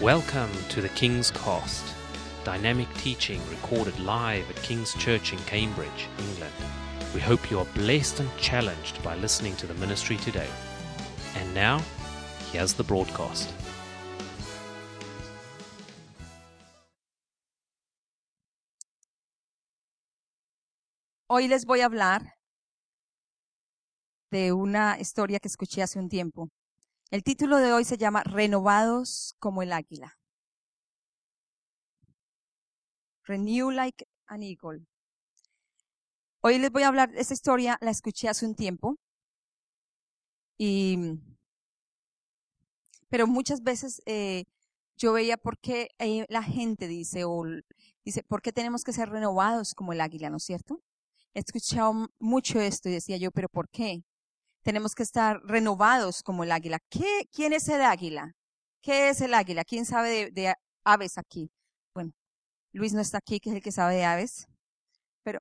[0.00, 1.84] Welcome to the King's Cost,
[2.42, 6.54] dynamic teaching recorded live at King's Church in Cambridge, England.
[7.12, 10.48] We hope you are blessed and challenged by listening to the ministry today.
[11.36, 11.82] And now,
[12.50, 13.52] here's the broadcast.
[21.28, 22.38] Hoy les voy a hablar
[24.30, 26.48] de una historia que escuché hace un tiempo.
[27.10, 30.16] El título de hoy se llama Renovados como el águila.
[33.24, 34.86] Renew like an eagle.
[36.40, 38.96] Hoy les voy a hablar de esta historia, la escuché hace un tiempo.
[40.56, 41.18] Y,
[43.08, 44.44] pero muchas veces eh,
[44.96, 47.42] yo veía por qué eh, la gente dice, o
[48.04, 50.80] dice, ¿por qué tenemos que ser renovados como el águila, no es cierto?
[51.34, 54.04] He escuchado mucho esto y decía yo, pero ¿por qué?
[54.62, 56.78] Tenemos que estar renovados como el águila.
[56.90, 58.34] ¿Qué, ¿Quién es el águila?
[58.82, 59.64] ¿Qué es el águila?
[59.64, 61.50] ¿Quién sabe de, de aves aquí?
[61.94, 62.12] Bueno,
[62.72, 64.46] Luis no está aquí, que es el que sabe de aves.
[65.22, 65.40] Pero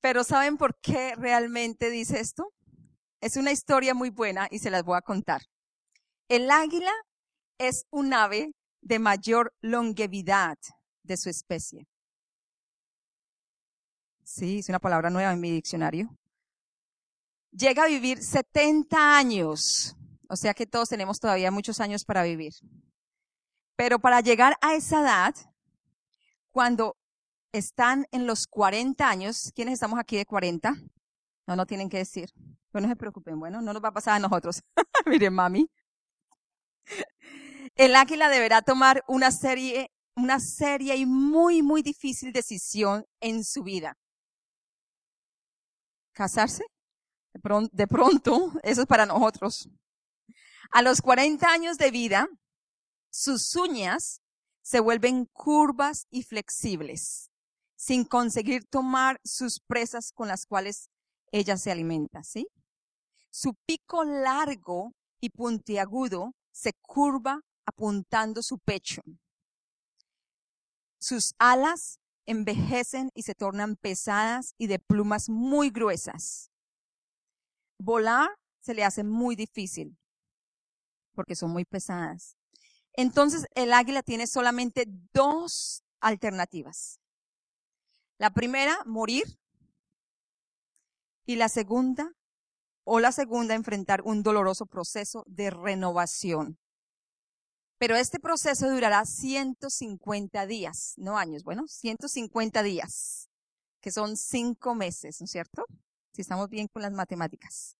[0.00, 2.52] Pero ¿saben por qué realmente dice esto?
[3.20, 5.42] Es una historia muy buena y se las voy a contar.
[6.28, 6.92] El águila
[7.58, 10.56] es un ave de mayor longevidad
[11.02, 11.88] de su especie.
[14.28, 16.14] Sí, es una palabra nueva en mi diccionario.
[17.50, 19.96] Llega a vivir 70 años,
[20.28, 22.52] o sea que todos tenemos todavía muchos años para vivir.
[23.74, 25.34] Pero para llegar a esa edad,
[26.50, 26.98] cuando
[27.52, 30.74] están en los 40 años, ¿quiénes estamos aquí de 40?
[31.46, 32.30] No, no tienen que decir.
[32.70, 34.62] Bueno, no se preocupen, bueno, no nos va a pasar a nosotros.
[35.06, 35.70] Miren, mami.
[37.76, 43.62] El águila deberá tomar una serie, una seria y muy, muy difícil decisión en su
[43.62, 43.96] vida.
[46.18, 46.64] ¿Casarse?
[47.32, 49.68] De pronto, eso es para nosotros.
[50.72, 52.26] A los 40 años de vida,
[53.08, 54.20] sus uñas
[54.60, 57.30] se vuelven curvas y flexibles,
[57.76, 60.90] sin conseguir tomar sus presas con las cuales
[61.30, 62.48] ella se alimenta, ¿sí?
[63.30, 69.02] Su pico largo y puntiagudo se curva apuntando su pecho.
[70.98, 76.50] Sus alas envejecen y se tornan pesadas y de plumas muy gruesas.
[77.78, 78.28] Volar
[78.60, 79.96] se le hace muy difícil
[81.14, 82.36] porque son muy pesadas.
[82.92, 84.84] Entonces el águila tiene solamente
[85.14, 87.00] dos alternativas.
[88.18, 89.38] La primera, morir.
[91.24, 92.12] Y la segunda,
[92.84, 96.58] o la segunda, enfrentar un doloroso proceso de renovación.
[97.78, 103.28] Pero este proceso durará 150 días, no años, bueno, 150 días,
[103.80, 105.64] que son cinco meses, ¿no es cierto?
[106.12, 107.76] Si estamos bien con las matemáticas.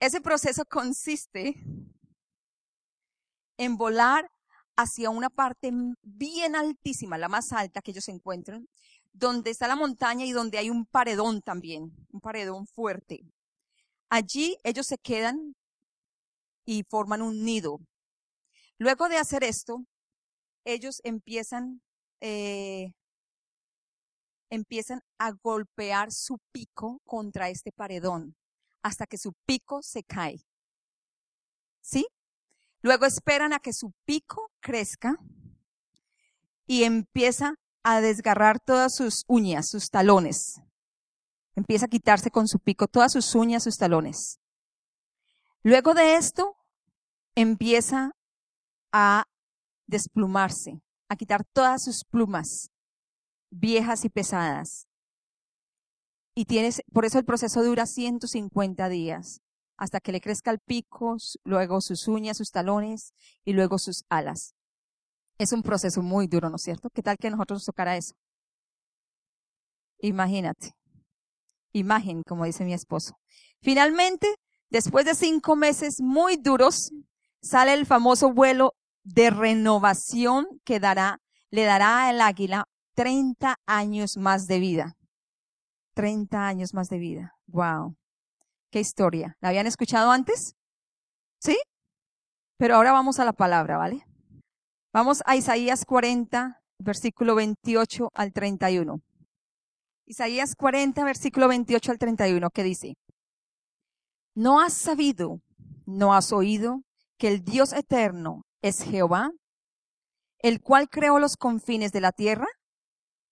[0.00, 1.54] Ese proceso consiste
[3.56, 4.30] en volar
[4.76, 5.70] hacia una parte
[6.02, 8.66] bien altísima, la más alta que ellos encuentran,
[9.12, 13.20] donde está la montaña y donde hay un paredón también, un paredón fuerte.
[14.08, 15.54] Allí ellos se quedan
[16.64, 17.78] y forman un nido.
[18.80, 19.84] Luego de hacer esto,
[20.64, 21.82] ellos empiezan,
[22.22, 22.94] eh,
[24.48, 28.36] empiezan a golpear su pico contra este paredón
[28.82, 30.46] hasta que su pico se cae.
[31.82, 32.06] ¿Sí?
[32.80, 35.18] Luego esperan a que su pico crezca
[36.66, 40.62] y empieza a desgarrar todas sus uñas, sus talones.
[41.54, 44.40] Empieza a quitarse con su pico todas sus uñas, sus talones.
[45.62, 46.56] Luego de esto,
[47.34, 48.14] empieza
[48.92, 49.24] a
[49.86, 52.70] desplumarse, a quitar todas sus plumas
[53.50, 54.86] viejas y pesadas.
[56.34, 59.40] Y tienes, por eso el proceso dura 150 días,
[59.76, 63.12] hasta que le crezca el pico, luego sus uñas, sus talones
[63.44, 64.54] y luego sus alas.
[65.38, 66.90] Es un proceso muy duro, ¿no es cierto?
[66.90, 68.14] ¿Qué tal que nosotros nos tocara eso?
[69.98, 70.74] Imagínate.
[71.72, 73.18] Imagen, como dice mi esposo.
[73.60, 74.34] Finalmente,
[74.70, 76.92] después de cinco meses muy duros,
[77.42, 78.74] sale el famoso vuelo
[79.04, 81.20] de renovación que dará,
[81.50, 84.96] le dará al águila 30 años más de vida.
[85.94, 87.34] 30 años más de vida.
[87.46, 87.96] Wow.
[88.70, 89.36] Qué historia.
[89.40, 90.54] ¿La habían escuchado antes?
[91.40, 91.58] ¿Sí?
[92.58, 94.04] Pero ahora vamos a la palabra, ¿vale?
[94.92, 99.00] Vamos a Isaías 40, versículo 28 al 31.
[100.06, 102.94] Isaías 40, versículo 28 al 31, ¿qué dice?
[104.34, 105.40] ¿No has sabido,
[105.86, 106.82] no has oído
[107.16, 109.32] que el Dios eterno es Jehová,
[110.38, 112.46] el cual creó los confines de la tierra?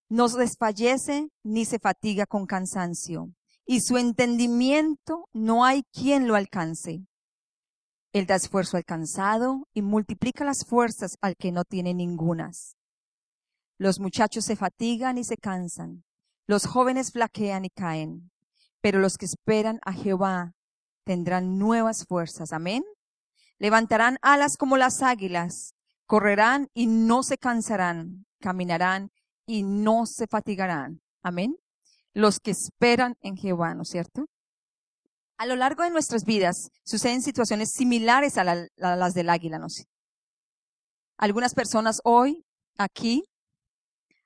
[0.09, 3.33] No desfallece ni se fatiga con cansancio,
[3.67, 7.07] y su entendimiento no hay quien lo alcance.
[8.13, 12.77] Él da esfuerzo al cansado y multiplica las fuerzas al que no tiene ningunas.
[13.77, 16.05] Los muchachos se fatigan y se cansan,
[16.47, 18.31] los jóvenes flaquean y caen,
[18.81, 20.55] pero los que esperan a Jehová
[21.05, 22.55] tendrán nuevas fuerzas.
[22.55, 22.83] Amén.
[23.59, 25.75] Levantarán alas como las águilas,
[26.07, 29.11] correrán y no se cansarán, caminarán
[29.47, 31.01] y no se fatigarán.
[31.23, 31.57] Amén.
[32.15, 34.27] Los que esperan en Jehová, ¿no es cierto?
[35.37, 39.69] A lo largo de nuestras vidas suceden situaciones similares a, las del águila, ¿no?
[41.17, 42.45] Algunas personas hoy,
[42.77, 43.25] aquí,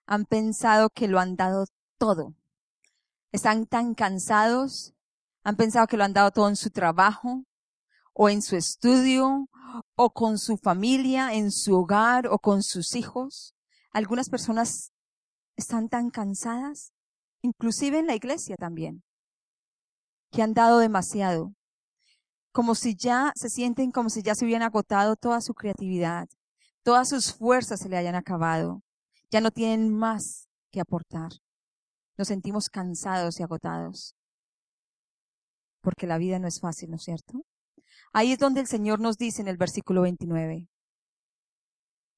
[0.06, 1.67] han pensado que lo han dado
[1.99, 2.34] todo.
[3.31, 4.94] Están tan cansados,
[5.43, 7.44] han pensado que lo han dado todo en su trabajo,
[8.12, 9.49] o en su estudio,
[9.94, 13.55] o con su familia, en su hogar, o con sus hijos.
[13.93, 14.93] Algunas personas
[15.56, 16.93] están tan cansadas,
[17.43, 19.03] inclusive en la iglesia también,
[20.31, 21.55] que han dado demasiado,
[22.53, 26.29] como si ya se sienten como si ya se hubieran agotado toda su creatividad,
[26.82, 28.82] todas sus fuerzas se le hayan acabado,
[29.31, 31.32] ya no tienen más que aportar.
[32.19, 34.15] Nos sentimos cansados y agotados,
[35.81, 37.44] porque la vida no es fácil, ¿no es cierto?
[38.14, 40.69] Ahí es donde el Señor nos dice en el versículo 29,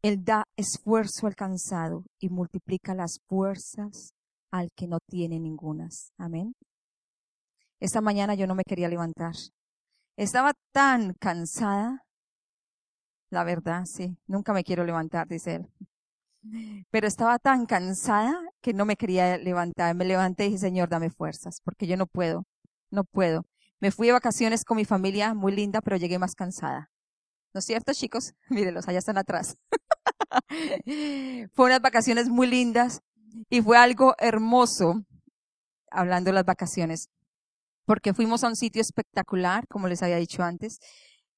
[0.03, 4.13] Él da esfuerzo al cansado y multiplica las fuerzas
[4.51, 6.13] al que no tiene ningunas.
[6.19, 6.55] Amén.
[7.81, 9.35] Esta mañana yo no me quería levantar.
[10.17, 12.05] Estaba tan cansada.
[13.31, 15.69] La verdad, sí, nunca me quiero levantar, dice él.
[16.91, 19.95] Pero estaba tan cansada que no me quería levantar.
[19.95, 22.45] Me levanté y dije, Señor, dame fuerzas, porque yo no puedo,
[22.91, 23.45] no puedo.
[23.85, 26.91] Me fui de vacaciones con mi familia, muy linda, pero llegué más cansada.
[27.53, 28.33] ¿No es cierto, chicos?
[28.49, 29.59] Mírenlos, allá están atrás.
[31.53, 33.03] fue unas vacaciones muy lindas
[33.51, 35.05] y fue algo hermoso,
[35.91, 37.11] hablando de las vacaciones,
[37.85, 40.79] porque fuimos a un sitio espectacular, como les había dicho antes,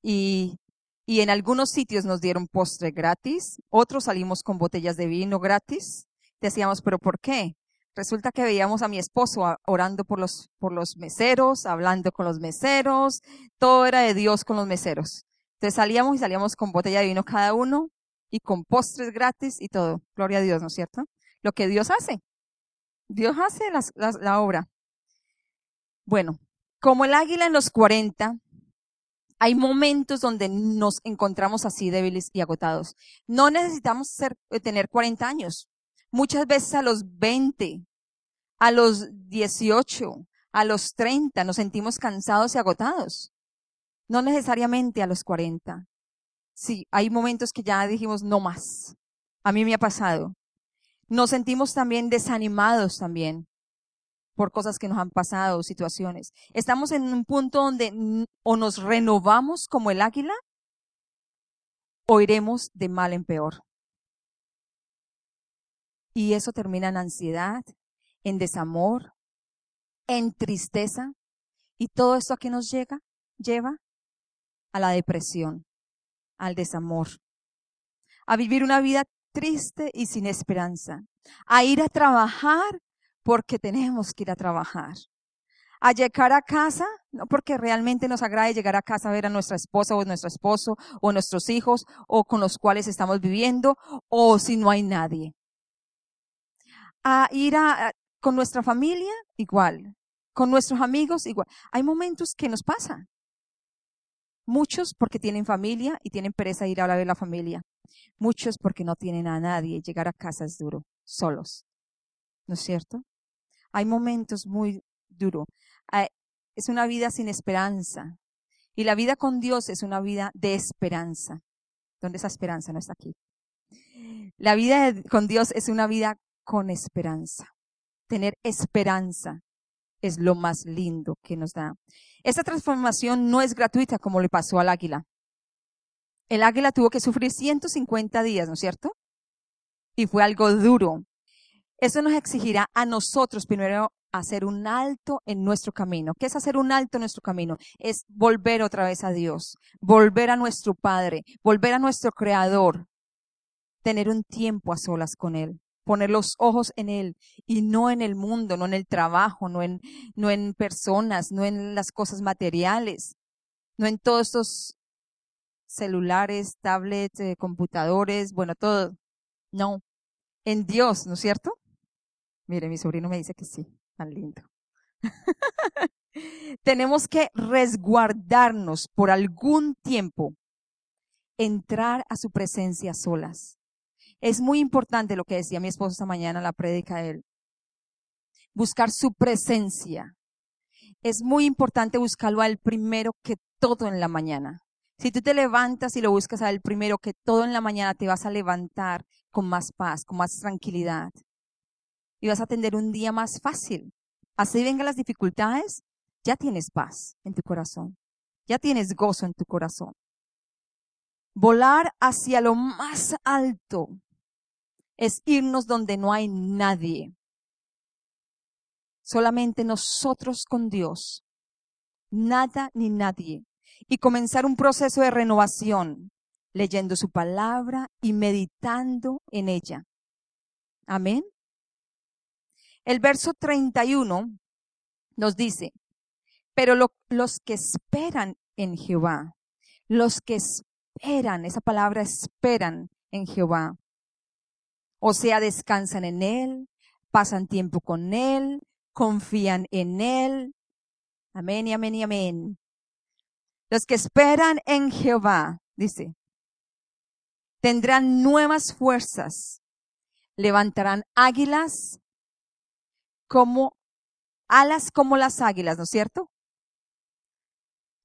[0.01, 0.61] y,
[1.05, 6.07] y en algunos sitios nos dieron postre gratis, otros salimos con botellas de vino gratis.
[6.41, 7.57] Decíamos, pero ¿por qué?
[7.97, 12.41] Resulta que veíamos a mi esposo orando por los, por los meseros, hablando con los
[12.41, 13.23] meseros,
[13.59, 15.25] todo era de Dios con los meseros.
[15.55, 17.89] Entonces salíamos y salíamos con botella de vino cada uno
[18.31, 20.03] y con postres gratis y todo.
[20.15, 21.05] Gloria a Dios, ¿no es cierto?
[21.43, 22.21] Lo que Dios hace.
[23.09, 23.65] Dios hace
[24.21, 24.69] la obra.
[26.05, 26.39] Bueno,
[26.81, 28.37] como el águila en los 40,
[29.39, 32.95] hay momentos donde nos encontramos así débiles y agotados.
[33.27, 35.69] No necesitamos ser, eh, tener 40 años.
[36.11, 37.85] Muchas veces a los 20,
[38.59, 43.33] a los 18, a los 30 nos sentimos cansados y agotados.
[44.09, 45.87] No necesariamente a los 40.
[46.55, 48.97] Sí, hay momentos que ya dijimos no más.
[49.43, 50.35] A mí me ha pasado.
[51.09, 53.47] Nos sentimos también desanimados también
[54.37, 56.33] por cosas que nos han pasado, situaciones.
[56.53, 60.35] Estamos en un punto donde o nos renovamos como el águila
[62.07, 63.63] o iremos de mal en peor.
[66.17, 67.63] Y eso termina en ansiedad,
[68.25, 69.13] en desamor,
[70.07, 71.13] en tristeza.
[71.77, 73.01] Y todo esto a qué nos llega,
[73.37, 73.77] lleva
[74.73, 75.67] a la depresión,
[76.39, 77.09] al desamor,
[78.27, 81.03] a vivir una vida triste y sin esperanza,
[81.45, 82.81] a ir a trabajar
[83.23, 84.95] porque tenemos que ir a trabajar,
[85.83, 89.29] a llegar a casa, no porque realmente nos agrade llegar a casa a ver a
[89.29, 93.77] nuestra esposa o nuestro esposo o nuestros hijos o con los cuales estamos viviendo
[94.09, 95.36] o si no hay nadie
[97.09, 99.95] a ir a, con nuestra familia, igual.
[100.33, 101.47] Con nuestros amigos, igual.
[101.71, 103.07] Hay momentos que nos pasa.
[104.45, 107.63] Muchos porque tienen familia y tienen pereza de ir a ver la familia.
[108.19, 109.81] Muchos porque no tienen a nadie.
[109.83, 111.65] Llegar a casa es duro, solos.
[112.49, 113.03] ¿No es cierto?
[113.71, 115.47] Hay momentos muy duros.
[116.57, 118.19] Es una vida sin esperanza.
[118.75, 121.41] Y la vida con Dios es una vida de esperanza.
[122.01, 123.15] ¿Dónde esa esperanza no está aquí?
[124.39, 127.49] La vida con Dios es una vida con esperanza.
[128.09, 129.41] Tener esperanza
[130.01, 131.75] es lo más lindo que nos da.
[132.23, 135.03] Esta transformación no es gratuita como le pasó al águila.
[136.29, 138.93] El águila tuvo que sufrir 150 días, ¿no es cierto?
[139.97, 141.03] Y fue algo duro.
[141.79, 146.15] Eso nos exigirá a nosotros primero hacer un alto en nuestro camino.
[146.19, 147.57] ¿Qué es hacer un alto en nuestro camino?
[147.79, 152.87] Es volver otra vez a Dios, volver a nuestro Padre, volver a nuestro Creador,
[153.83, 157.17] tener un tiempo a solas con Él poner los ojos en Él
[157.47, 159.81] y no en el mundo, no en el trabajo, no en,
[160.17, 163.15] no en personas, no en las cosas materiales,
[163.79, 164.77] no en todos estos
[165.69, 168.97] celulares, tablets, eh, computadores, bueno, todo.
[169.53, 169.81] No,
[170.45, 171.53] en Dios, ¿no es cierto?
[172.49, 174.43] Mire, mi sobrino me dice que sí, tan lindo.
[176.65, 180.35] Tenemos que resguardarnos por algún tiempo,
[181.39, 183.56] entrar a su presencia solas.
[184.21, 187.25] Es muy importante lo que decía mi esposo esta mañana la prédica él.
[188.55, 190.17] Buscar su presencia.
[191.03, 194.63] Es muy importante buscarlo al primero que todo en la mañana.
[194.99, 198.07] Si tú te levantas y lo buscas al primero que todo en la mañana, te
[198.07, 201.11] vas a levantar con más paz, con más tranquilidad.
[202.19, 203.93] Y vas a tener un día más fácil.
[204.37, 205.83] Así vengan las dificultades,
[206.25, 207.97] ya tienes paz en tu corazón.
[208.47, 209.93] Ya tienes gozo en tu corazón.
[211.35, 213.89] Volar hacia lo más alto
[214.97, 217.15] es irnos donde no hay nadie.
[219.03, 221.25] Solamente nosotros con Dios.
[222.11, 223.45] Nada ni nadie.
[223.89, 226.11] Y comenzar un proceso de renovación,
[226.53, 229.85] leyendo su palabra y meditando en ella.
[230.87, 231.23] Amén.
[232.85, 234.39] El verso 31
[235.17, 235.73] nos dice,
[236.55, 236.75] pero
[237.11, 239.35] los que esperan en Jehová,
[239.89, 243.77] los que esperan, esa palabra esperan en Jehová,
[244.99, 246.69] o sea, descansan en Él,
[247.11, 248.63] pasan tiempo con Él,
[248.93, 250.55] confían en Él.
[251.33, 252.59] Amén y amén y amén.
[253.69, 256.15] Los que esperan en Jehová, dice,
[257.61, 259.61] tendrán nuevas fuerzas,
[260.37, 262.01] levantarán águilas
[263.29, 263.77] como
[264.49, 266.31] alas como las águilas, ¿no es cierto?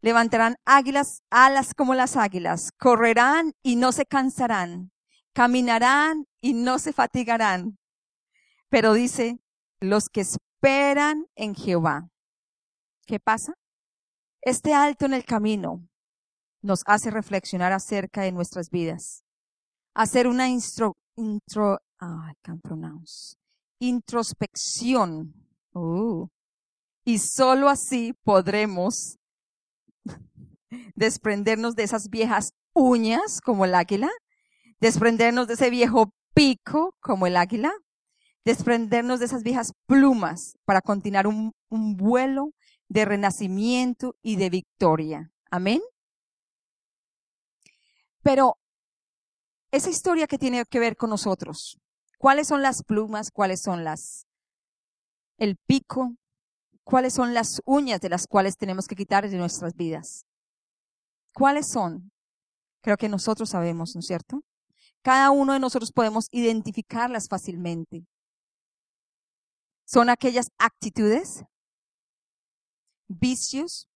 [0.01, 4.90] Levantarán águilas, alas como las águilas, correrán y no se cansarán,
[5.33, 7.77] caminarán y no se fatigarán.
[8.69, 9.39] Pero dice,
[9.79, 12.09] los que esperan en Jehová.
[13.05, 13.53] ¿Qué pasa?
[14.41, 15.87] Este alto en el camino
[16.61, 19.23] nos hace reflexionar acerca de nuestras vidas,
[19.93, 20.95] hacer una intro,
[23.79, 25.33] introspección.
[25.73, 26.27] Uh,
[27.03, 29.17] y solo así podremos
[30.95, 34.09] desprendernos de esas viejas uñas como el águila,
[34.81, 37.71] desprendernos de ese viejo pico como el águila,
[38.43, 42.51] desprendernos de esas viejas plumas para continuar un, vuelo
[42.89, 45.31] de renacimiento y de victoria.
[45.49, 45.81] Amén.
[48.23, 48.57] Pero
[49.71, 51.77] esa historia que tiene que ver con nosotros,
[52.17, 53.31] ¿cuáles son las plumas?
[53.31, 54.25] ¿Cuáles son las
[55.37, 56.15] el pico?
[56.83, 60.25] ¿Cuáles son las uñas de las cuales tenemos que quitar de nuestras vidas?
[61.33, 62.11] ¿Cuáles son?
[62.81, 64.43] Creo que nosotros sabemos, ¿no es cierto?
[65.01, 68.05] Cada uno de nosotros podemos identificarlas fácilmente.
[69.85, 71.43] Son aquellas actitudes,
[73.07, 73.89] vicios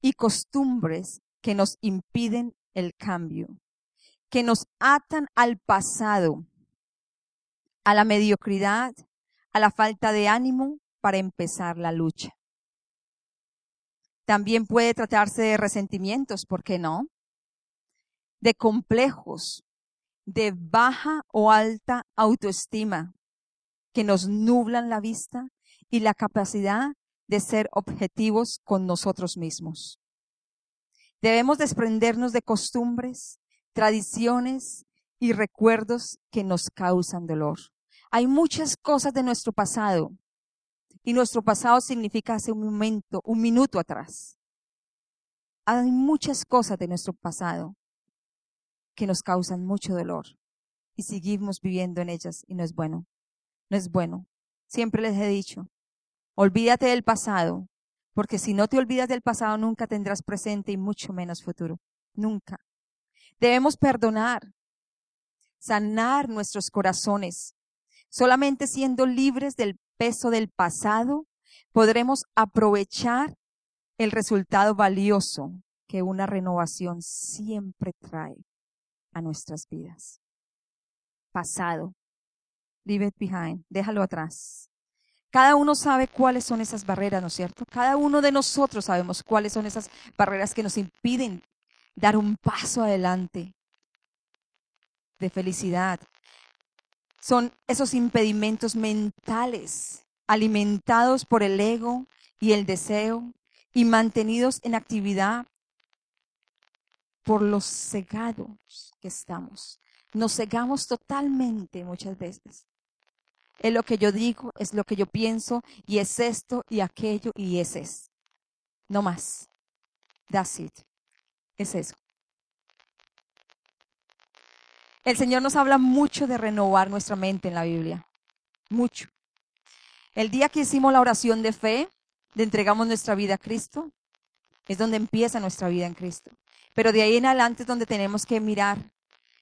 [0.00, 3.48] y costumbres que nos impiden el cambio,
[4.28, 6.44] que nos atan al pasado,
[7.84, 8.92] a la mediocridad,
[9.52, 12.36] a la falta de ánimo para empezar la lucha.
[14.26, 17.06] También puede tratarse de resentimientos, ¿por qué no?
[18.40, 19.64] De complejos,
[20.28, 23.14] de baja o alta autoestima
[23.94, 25.48] que nos nublan la vista
[25.88, 26.92] y la capacidad
[27.28, 29.98] de ser objetivos con nosotros mismos.
[31.22, 33.40] Debemos desprendernos de costumbres,
[33.72, 34.84] tradiciones
[35.18, 37.58] y recuerdos que nos causan dolor.
[38.10, 40.12] Hay muchas cosas de nuestro pasado
[41.02, 44.36] y nuestro pasado significa hace un momento, un minuto atrás.
[45.64, 47.74] Hay muchas cosas de nuestro pasado
[48.98, 50.26] que nos causan mucho dolor
[50.96, 53.06] y seguimos viviendo en ellas y no es bueno.
[53.70, 54.26] No es bueno.
[54.66, 55.68] Siempre les he dicho,
[56.34, 57.68] olvídate del pasado,
[58.12, 61.78] porque si no te olvidas del pasado nunca tendrás presente y mucho menos futuro.
[62.12, 62.58] Nunca.
[63.38, 64.52] Debemos perdonar,
[65.60, 67.54] sanar nuestros corazones.
[68.08, 71.28] Solamente siendo libres del peso del pasado
[71.70, 73.36] podremos aprovechar
[73.96, 75.52] el resultado valioso
[75.86, 78.47] que una renovación siempre trae
[79.20, 80.20] nuestras vidas.
[81.32, 81.94] Pasado.
[82.84, 83.64] Leave it behind.
[83.68, 84.70] Déjalo atrás.
[85.30, 87.64] Cada uno sabe cuáles son esas barreras, ¿no es cierto?
[87.70, 91.42] Cada uno de nosotros sabemos cuáles son esas barreras que nos impiden
[91.94, 93.54] dar un paso adelante
[95.18, 96.00] de felicidad.
[97.20, 102.06] Son esos impedimentos mentales alimentados por el ego
[102.40, 103.32] y el deseo
[103.74, 105.46] y mantenidos en actividad
[107.28, 109.78] por los cegados que estamos.
[110.14, 112.64] Nos cegamos totalmente muchas veces.
[113.58, 117.32] Es lo que yo digo, es lo que yo pienso, y es esto y aquello
[117.34, 118.10] y es.
[118.88, 119.50] No más.
[120.30, 120.72] That's it.
[121.58, 121.94] Es eso.
[125.04, 128.06] El Señor nos habla mucho de renovar nuestra mente en la Biblia.
[128.70, 129.06] Mucho.
[130.14, 131.90] El día que hicimos la oración de fe,
[132.32, 133.90] de entregamos nuestra vida a Cristo,
[134.66, 136.30] es donde empieza nuestra vida en Cristo.
[136.78, 138.78] Pero de ahí en adelante es donde tenemos que mirar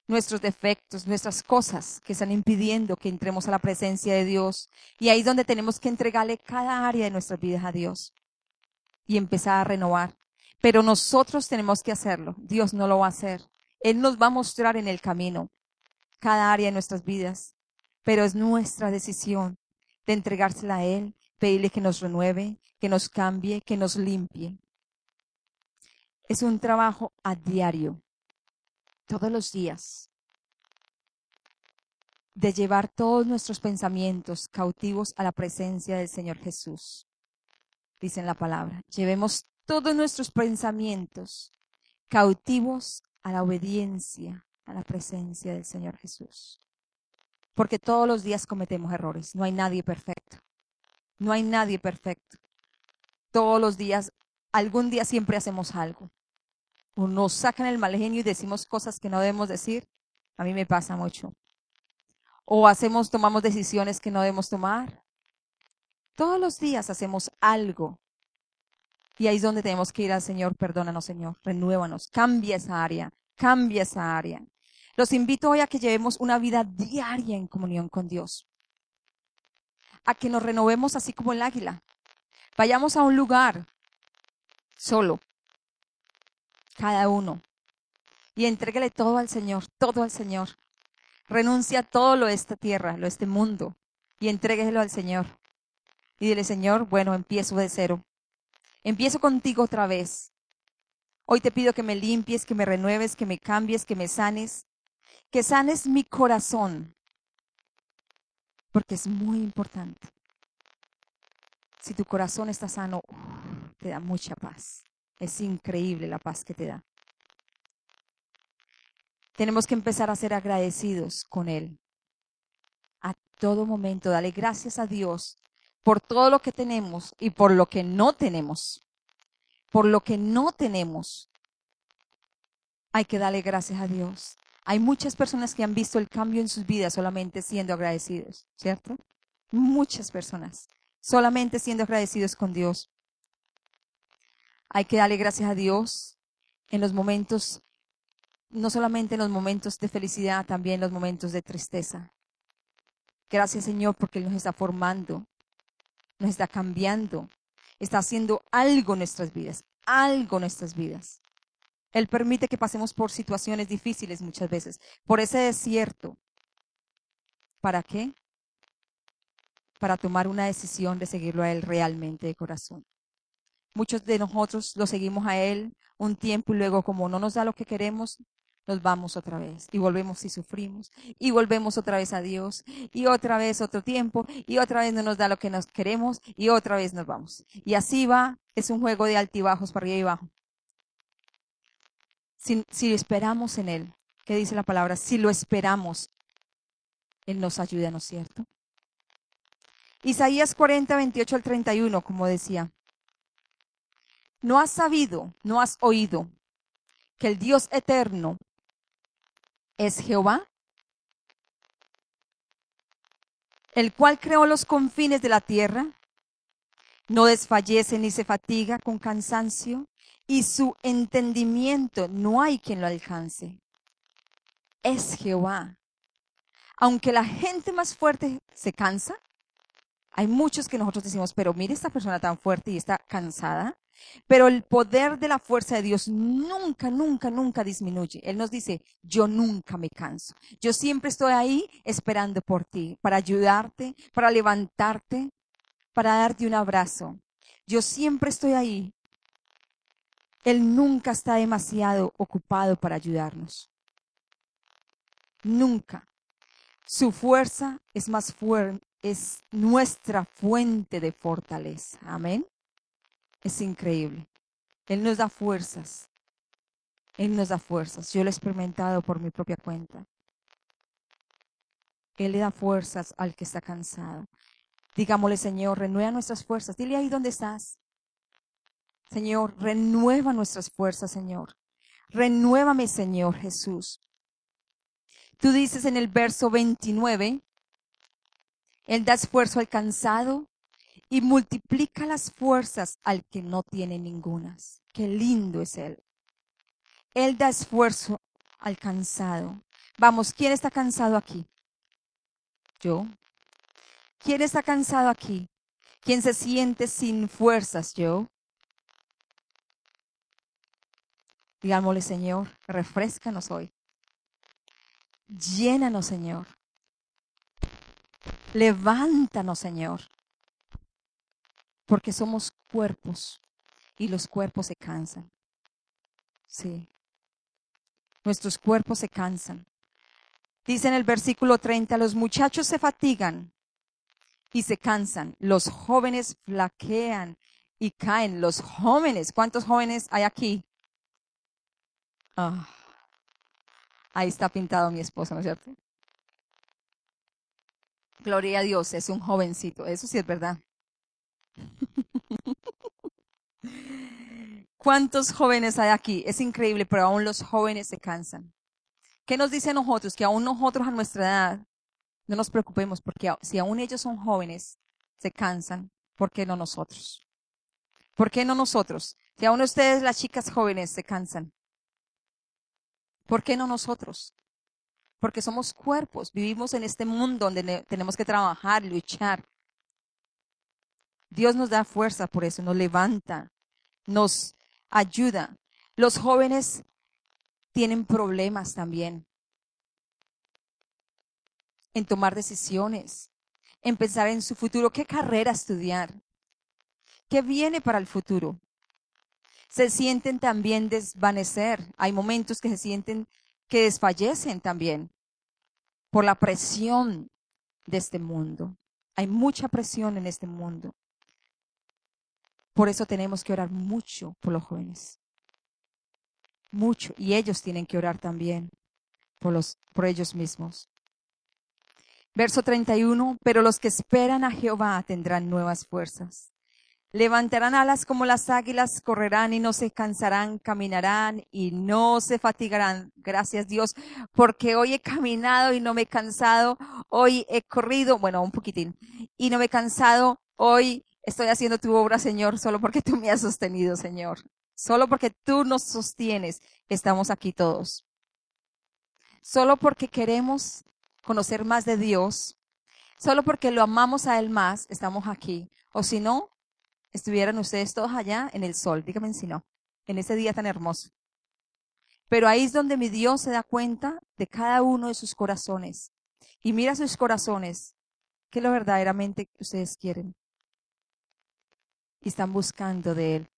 [0.09, 4.71] nuestros defectos, nuestras cosas que están impidiendo que entremos a la presencia de Dios.
[4.99, 8.15] Y ahí es donde tenemos que entregarle cada área de nuestras vidas a Dios
[9.05, 10.17] y empezar a renovar.
[10.63, 12.37] Pero nosotros tenemos que hacerlo.
[12.39, 13.43] Dios no lo va a hacer.
[13.81, 15.51] Él nos va a mostrar en el camino
[16.21, 17.55] cada área de nuestras vidas.
[18.03, 19.59] Pero es nuestra decisión
[20.07, 24.57] de entregársela a Él, pedirle que nos renueve, que nos cambie, que nos limpie.
[26.29, 28.03] Es un trabajo a diario
[29.07, 30.11] todos los días,
[32.35, 37.07] de llevar todos nuestros pensamientos cautivos a la presencia del Señor Jesús.
[38.01, 41.53] Dice en la palabra, llevemos todos nuestros pensamientos
[42.09, 46.61] cautivos a la obediencia, a la presencia del Señor Jesús.
[47.55, 50.39] Porque todos los días cometemos errores, no hay nadie perfecto,
[51.21, 52.37] no hay nadie perfecto.
[53.31, 54.13] Todos los días,
[54.51, 56.11] algún día siempre hacemos algo
[56.97, 59.87] o nos sacan el mal genio y decimos cosas que no debemos decir,
[60.39, 61.33] a mí me pasa mucho.
[62.47, 65.03] O hacemos, tomamos decisiones que no debemos tomar.
[66.15, 67.99] Todos los días hacemos algo.
[69.19, 73.13] Y ahí es donde tenemos que ir al Señor, perdónanos Señor, renuévanos, cambia esa área,
[73.35, 74.43] cambia esa área.
[74.97, 78.49] Los invito hoy a que llevemos una vida diaria en comunión con Dios.
[80.07, 81.83] A que nos renovemos así como el águila.
[82.57, 83.67] Vayamos a un lugar
[84.79, 85.21] solo,
[86.77, 87.43] cada uno.
[88.35, 90.51] Y entréguele todo al Señor, todo al Señor.
[91.29, 93.75] Renuncia a todo lo de esta tierra, lo de este mundo,
[94.21, 95.27] y entréguelo al Señor.
[96.21, 98.03] Y dile, Señor, bueno, empiezo de cero.
[98.85, 100.33] Empiezo contigo otra vez.
[101.25, 104.65] Hoy te pido que me limpies, que me renueves, que me cambies, que me sanes,
[105.31, 106.95] que sanes mi corazón,
[108.71, 110.09] porque es muy importante.
[111.81, 113.03] Si tu corazón está sano,
[113.79, 114.85] te da mucha paz.
[115.19, 116.85] Es increíble la paz que te da.
[119.37, 121.79] Tenemos que empezar a ser agradecidos con Él.
[123.01, 125.37] A todo momento, dale gracias a Dios
[125.83, 128.83] por todo lo que tenemos y por lo que no tenemos.
[129.71, 131.29] Por lo que no tenemos.
[132.93, 134.39] Hay que darle gracias a Dios.
[134.65, 138.97] Hay muchas personas que han visto el cambio en sus vidas solamente siendo agradecidos, ¿cierto?
[139.53, 140.69] Muchas personas,
[141.01, 142.91] solamente siendo agradecidos con Dios.
[144.77, 146.19] Hay que darle gracias a Dios
[146.69, 147.63] en los momentos,
[148.51, 152.13] no solamente en los momentos de felicidad, también en los momentos de tristeza.
[153.31, 155.25] Gracias Señor porque Él nos está formando,
[156.19, 157.27] nos está cambiando,
[157.79, 161.23] está haciendo algo en nuestras vidas, algo en nuestras vidas.
[161.93, 166.19] Él permite que pasemos por situaciones difíciles muchas veces, por ese desierto.
[167.63, 168.13] ¿Para qué?
[169.81, 172.85] Para tomar una decisión de seguirlo a Él realmente de corazón.
[173.77, 177.45] Muchos de nosotros lo seguimos a Él un tiempo y luego como no nos da
[177.45, 178.17] lo que queremos,
[178.67, 183.05] nos vamos otra vez y volvemos y sufrimos y volvemos otra vez a Dios y
[183.05, 186.49] otra vez otro tiempo y otra vez no nos da lo que nos queremos y
[186.49, 187.45] otra vez nos vamos.
[187.53, 190.31] Y así va, es un juego de altibajos para arriba y abajo.
[192.39, 194.97] Si, si esperamos en Él, ¿qué dice la palabra?
[194.97, 196.09] Si lo esperamos,
[197.27, 198.47] Él nos ayuda, ¿no es cierto?
[200.03, 202.71] Isaías 40, 28 al 31, como decía.
[204.47, 206.29] ¿No has sabido, no has oído
[207.19, 208.39] que el Dios eterno
[209.77, 210.47] es Jehová?
[213.73, 215.89] El cual creó los confines de la tierra,
[217.09, 219.85] no desfallece ni se fatiga con cansancio,
[220.29, 223.59] y su entendimiento no hay quien lo alcance.
[224.85, 225.77] Es Jehová.
[226.77, 229.17] Aunque la gente más fuerte se cansa,
[230.13, 233.77] hay muchos que nosotros decimos, pero mire esta persona tan fuerte y está cansada.
[234.27, 238.21] Pero el poder de la fuerza de Dios nunca, nunca, nunca disminuye.
[238.25, 240.35] Él nos dice, yo nunca me canso.
[240.61, 245.31] Yo siempre estoy ahí esperando por ti, para ayudarte, para levantarte,
[245.93, 247.19] para darte un abrazo.
[247.67, 248.93] Yo siempre estoy ahí.
[250.45, 253.71] Él nunca está demasiado ocupado para ayudarnos.
[255.43, 256.09] Nunca.
[256.87, 261.99] Su fuerza es más fuerte, es nuestra fuente de fortaleza.
[262.03, 262.47] Amén.
[263.47, 264.27] Es increíble.
[264.89, 266.09] Él nos da fuerzas.
[267.17, 268.13] Él nos da fuerzas.
[268.13, 270.05] Yo lo he experimentado por mi propia cuenta.
[272.17, 274.27] Él le da fuerzas al que está cansado.
[274.97, 276.77] Digámosle, Señor, renueva nuestras fuerzas.
[276.77, 277.79] Dile ahí donde estás.
[279.13, 281.57] Señor, renueva nuestras fuerzas, Señor.
[282.09, 284.03] Renuévame, Señor Jesús.
[285.37, 287.41] Tú dices en el verso 29,
[288.87, 290.49] Él da esfuerzo al cansado
[291.09, 294.83] y multiplica las fuerzas al que no tiene ningunas.
[294.93, 296.03] Qué lindo es Él.
[297.15, 298.21] Él da esfuerzo
[298.59, 299.63] al cansado.
[299.99, 301.47] Vamos, ¿quién está cansado aquí?
[302.81, 303.07] Yo.
[304.19, 305.49] ¿Quién está cansado aquí?
[306.01, 307.95] ¿Quién se siente sin fuerzas?
[307.95, 308.29] Yo.
[311.63, 313.73] Digámosle, Señor, refrescanos hoy.
[315.29, 316.47] Llénanos, Señor.
[318.53, 320.01] Levántanos, Señor.
[321.87, 323.41] Porque somos cuerpos
[323.99, 325.31] y los cuerpos se cansan.
[326.47, 326.89] Sí.
[328.25, 329.65] Nuestros cuerpos se cansan.
[330.65, 333.53] Dice en el versículo 30, los muchachos se fatigan
[334.53, 337.37] y se cansan, los jóvenes flaquean
[337.79, 338.41] y caen.
[338.41, 340.65] Los jóvenes, ¿cuántos jóvenes hay aquí?
[342.37, 342.69] Ah,
[344.13, 345.75] ahí está pintado mi esposo, ¿no es cierto?
[348.21, 350.59] Gloria a Dios, es un jovencito, eso sí es verdad.
[354.77, 356.23] ¿Cuántos jóvenes hay aquí?
[356.27, 358.53] Es increíble, pero aún los jóvenes se cansan.
[359.25, 360.15] ¿Qué nos dice a nosotros?
[360.15, 361.67] Que aún nosotros a nuestra edad
[362.27, 364.79] no nos preocupemos porque si aún ellos son jóvenes,
[365.19, 367.27] se cansan, ¿por qué no nosotros?
[368.15, 369.17] ¿Por qué no nosotros?
[369.37, 371.53] Si aún ustedes, las chicas jóvenes, se cansan,
[373.27, 374.35] ¿por qué no nosotros?
[375.19, 379.45] Porque somos cuerpos, vivimos en este mundo donde tenemos que trabajar, luchar.
[381.37, 383.53] Dios nos da fuerza por eso, nos levanta,
[384.07, 384.57] nos
[384.89, 385.55] ayuda.
[385.95, 386.83] Los jóvenes
[387.73, 389.27] tienen problemas también
[391.93, 393.31] en tomar decisiones,
[393.83, 396.11] en pensar en su futuro, qué carrera estudiar,
[397.29, 398.59] qué viene para el futuro.
[399.69, 401.87] Se sienten también desvanecer.
[401.99, 403.29] Hay momentos que se sienten
[403.69, 405.11] que desfallecen también
[406.09, 407.29] por la presión
[407.85, 408.75] de este mundo.
[409.17, 410.95] Hay mucha presión en este mundo.
[412.77, 415.19] Por eso tenemos que orar mucho por los jóvenes.
[416.71, 417.15] Mucho.
[417.17, 418.69] Y ellos tienen que orar también
[419.39, 420.87] por, los, por ellos mismos.
[422.35, 426.53] Verso 31, pero los que esperan a Jehová tendrán nuevas fuerzas.
[427.13, 433.11] Levantarán alas como las águilas, correrán y no se cansarán, caminarán y no se fatigarán.
[433.17, 433.95] Gracias Dios,
[434.33, 436.77] porque hoy he caminado y no me he cansado,
[437.09, 438.99] hoy he corrido, bueno, un poquitín,
[439.39, 443.31] y no me he cansado, hoy estoy haciendo tu obra, Señor, solo porque tú me
[443.31, 444.39] has sostenido, Señor.
[444.75, 448.07] Solo porque tú nos sostienes, estamos aquí todos.
[449.43, 450.85] Solo porque queremos
[451.23, 452.59] conocer más de Dios,
[453.19, 455.71] solo porque lo amamos a Él más, estamos aquí.
[455.93, 456.51] O si no,
[457.13, 459.05] estuvieran ustedes todos allá en el sol.
[459.05, 459.67] Díganme si no,
[460.07, 461.11] en ese día tan hermoso.
[462.29, 466.13] Pero ahí es donde mi Dios se da cuenta de cada uno de sus corazones.
[466.61, 467.95] Y mira sus corazones,
[468.51, 470.35] que lo verdaderamente ustedes quieren
[472.27, 473.49] y están buscando de Él.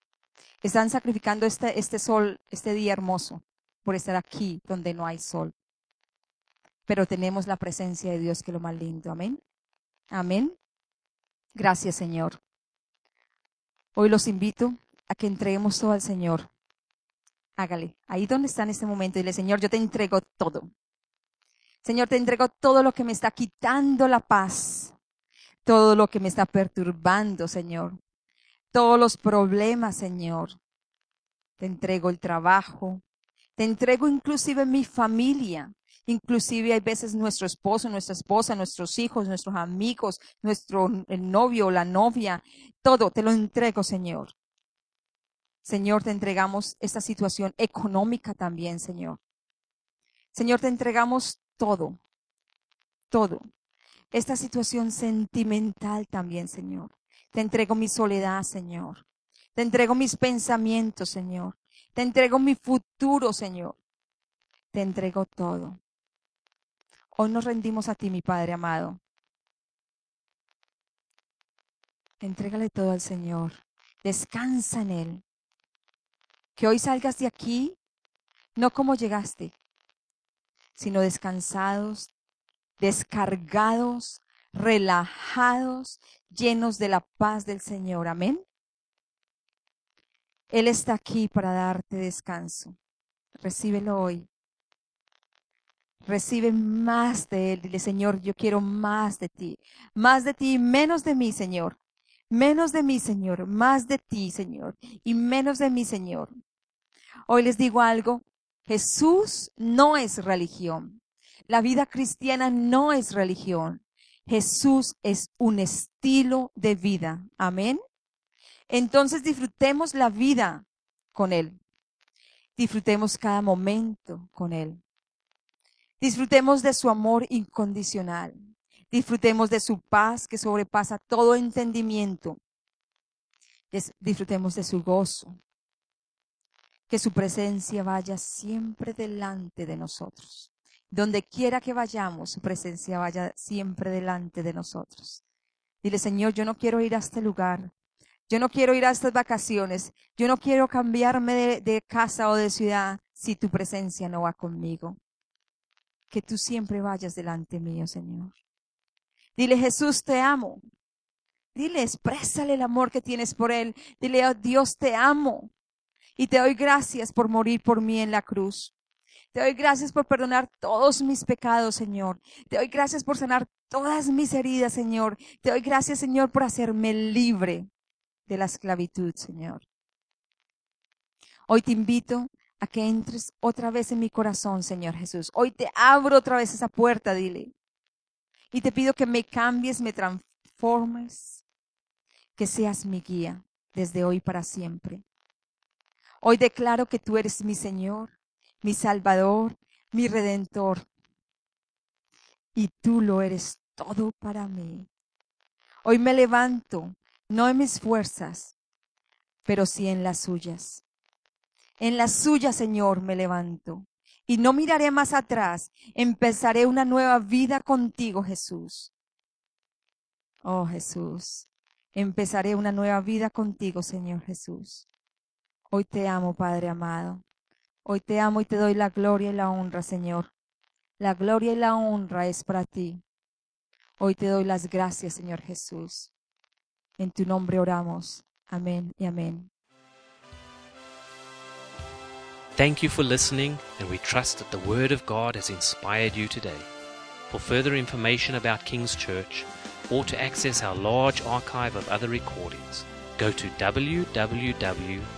[0.62, 3.42] Están sacrificando este, este sol, este día hermoso,
[3.82, 5.54] por estar aquí donde no hay sol.
[6.84, 9.10] Pero tenemos la presencia de Dios, que es lo más lindo.
[9.10, 9.42] Amén.
[10.10, 10.54] Amén.
[11.54, 12.42] Gracias, Señor.
[13.94, 14.74] Hoy los invito
[15.08, 16.50] a que entreguemos todo al Señor.
[17.56, 17.96] Hágale.
[18.06, 20.68] Ahí donde está en este momento, dile, Señor, yo te entrego todo.
[21.82, 24.92] Señor, te entrego todo lo que me está quitando la paz,
[25.64, 27.98] todo lo que me está perturbando, Señor
[28.70, 30.50] todos los problemas, Señor.
[31.56, 33.02] Te entrego el trabajo,
[33.54, 35.72] te entrego inclusive mi familia,
[36.06, 42.42] inclusive hay veces nuestro esposo, nuestra esposa, nuestros hijos, nuestros amigos, nuestro novio, la novia,
[42.82, 44.32] todo te lo entrego, Señor.
[45.62, 49.18] Señor, te entregamos esta situación económica también, Señor.
[50.30, 51.98] Señor, te entregamos todo,
[53.10, 53.40] todo.
[54.10, 56.97] Esta situación sentimental también, Señor.
[57.30, 59.06] Te entrego mi soledad, Señor.
[59.54, 61.56] Te entrego mis pensamientos, Señor.
[61.92, 63.76] Te entrego mi futuro, Señor.
[64.70, 65.80] Te entrego todo.
[67.10, 69.00] Hoy nos rendimos a ti, mi Padre amado.
[72.20, 73.52] Entrégale todo al Señor.
[74.04, 75.22] Descansa en Él.
[76.54, 77.76] Que hoy salgas de aquí,
[78.54, 79.52] no como llegaste,
[80.74, 82.10] sino descansados,
[82.78, 84.22] descargados,
[84.58, 88.08] relajados, llenos de la paz del Señor.
[88.08, 88.40] Amén.
[90.48, 92.74] Él está aquí para darte descanso.
[93.34, 94.28] Recíbelo hoy.
[96.06, 97.60] Recibe más de Él.
[97.60, 99.58] Dile, Señor, yo quiero más de ti.
[99.94, 101.78] Más de ti menos de mí, Señor.
[102.30, 103.46] Menos de mí, Señor.
[103.46, 104.76] Más de ti, Señor.
[105.04, 106.30] Y menos de mí, Señor.
[107.26, 108.22] Hoy les digo algo.
[108.62, 111.02] Jesús no es religión.
[111.46, 113.82] La vida cristiana no es religión.
[114.28, 117.24] Jesús es un estilo de vida.
[117.38, 117.80] Amén.
[118.68, 120.66] Entonces disfrutemos la vida
[121.12, 121.58] con Él.
[122.56, 124.82] Disfrutemos cada momento con Él.
[125.98, 128.34] Disfrutemos de su amor incondicional.
[128.90, 132.36] Disfrutemos de su paz que sobrepasa todo entendimiento.
[133.98, 135.34] Disfrutemos de su gozo.
[136.86, 140.52] Que su presencia vaya siempre delante de nosotros.
[140.90, 145.24] Donde quiera que vayamos, su presencia vaya siempre delante de nosotros.
[145.82, 147.72] Dile, Señor, yo no quiero ir a este lugar.
[148.28, 149.92] Yo no quiero ir a estas vacaciones.
[150.16, 154.96] Yo no quiero cambiarme de, casa o de ciudad si tu presencia no va conmigo.
[156.10, 158.32] Que tú siempre vayas delante mío, Señor.
[159.36, 160.60] Dile, Jesús, te amo.
[161.54, 163.74] Dile, exprésale el amor que tienes por Él.
[164.00, 165.50] Dile, oh, Dios, te amo.
[166.16, 168.74] Y te doy gracias por morir por mí en la cruz.
[169.38, 172.20] Te doy gracias por perdonar todos mis pecados, Señor.
[172.48, 175.16] Te doy gracias por sanar todas mis heridas, Señor.
[175.40, 177.68] Te doy gracias, Señor, por hacerme libre
[178.26, 179.62] de la esclavitud, Señor.
[181.46, 182.26] Hoy te invito
[182.58, 185.30] a que entres otra vez en mi corazón, Señor Jesús.
[185.32, 187.52] Hoy te abro otra vez esa puerta, dile.
[188.50, 191.44] Y te pido que me cambies, me transformes,
[192.34, 195.00] que seas mi guía desde hoy para siempre.
[196.20, 198.17] Hoy declaro que tú eres mi Señor,
[198.62, 199.56] mi Salvador,
[199.92, 200.86] mi Redentor.
[202.54, 204.88] Y tú lo eres todo para mí.
[205.84, 206.94] Hoy me levanto,
[207.28, 208.56] no en mis fuerzas,
[209.44, 210.84] pero sí en las suyas.
[211.78, 213.86] En las suyas, Señor, me levanto.
[214.26, 215.70] Y no miraré más atrás.
[215.94, 218.92] Empezaré una nueva vida contigo, Jesús.
[220.42, 221.48] Oh Jesús,
[221.92, 224.88] empezaré una nueva vida contigo, Señor Jesús.
[225.70, 227.22] Hoy te amo, Padre amado.
[227.90, 230.30] Hoy te amo y te doy la gloria y la honra, Señor.
[230.98, 233.02] La gloria y la honra es para ti.
[233.96, 236.10] Hoy te doy las gracias, Señor Jesús.
[236.98, 238.26] En tu nombre oramos.
[238.46, 239.50] Amén y amén.
[242.58, 246.28] Thank you for listening, and we trust that the Word of God has inspired you
[246.28, 246.60] today.
[247.30, 249.46] For further information about King's Church,
[249.90, 252.84] or to access our large archive of other recordings,
[253.16, 255.17] go to www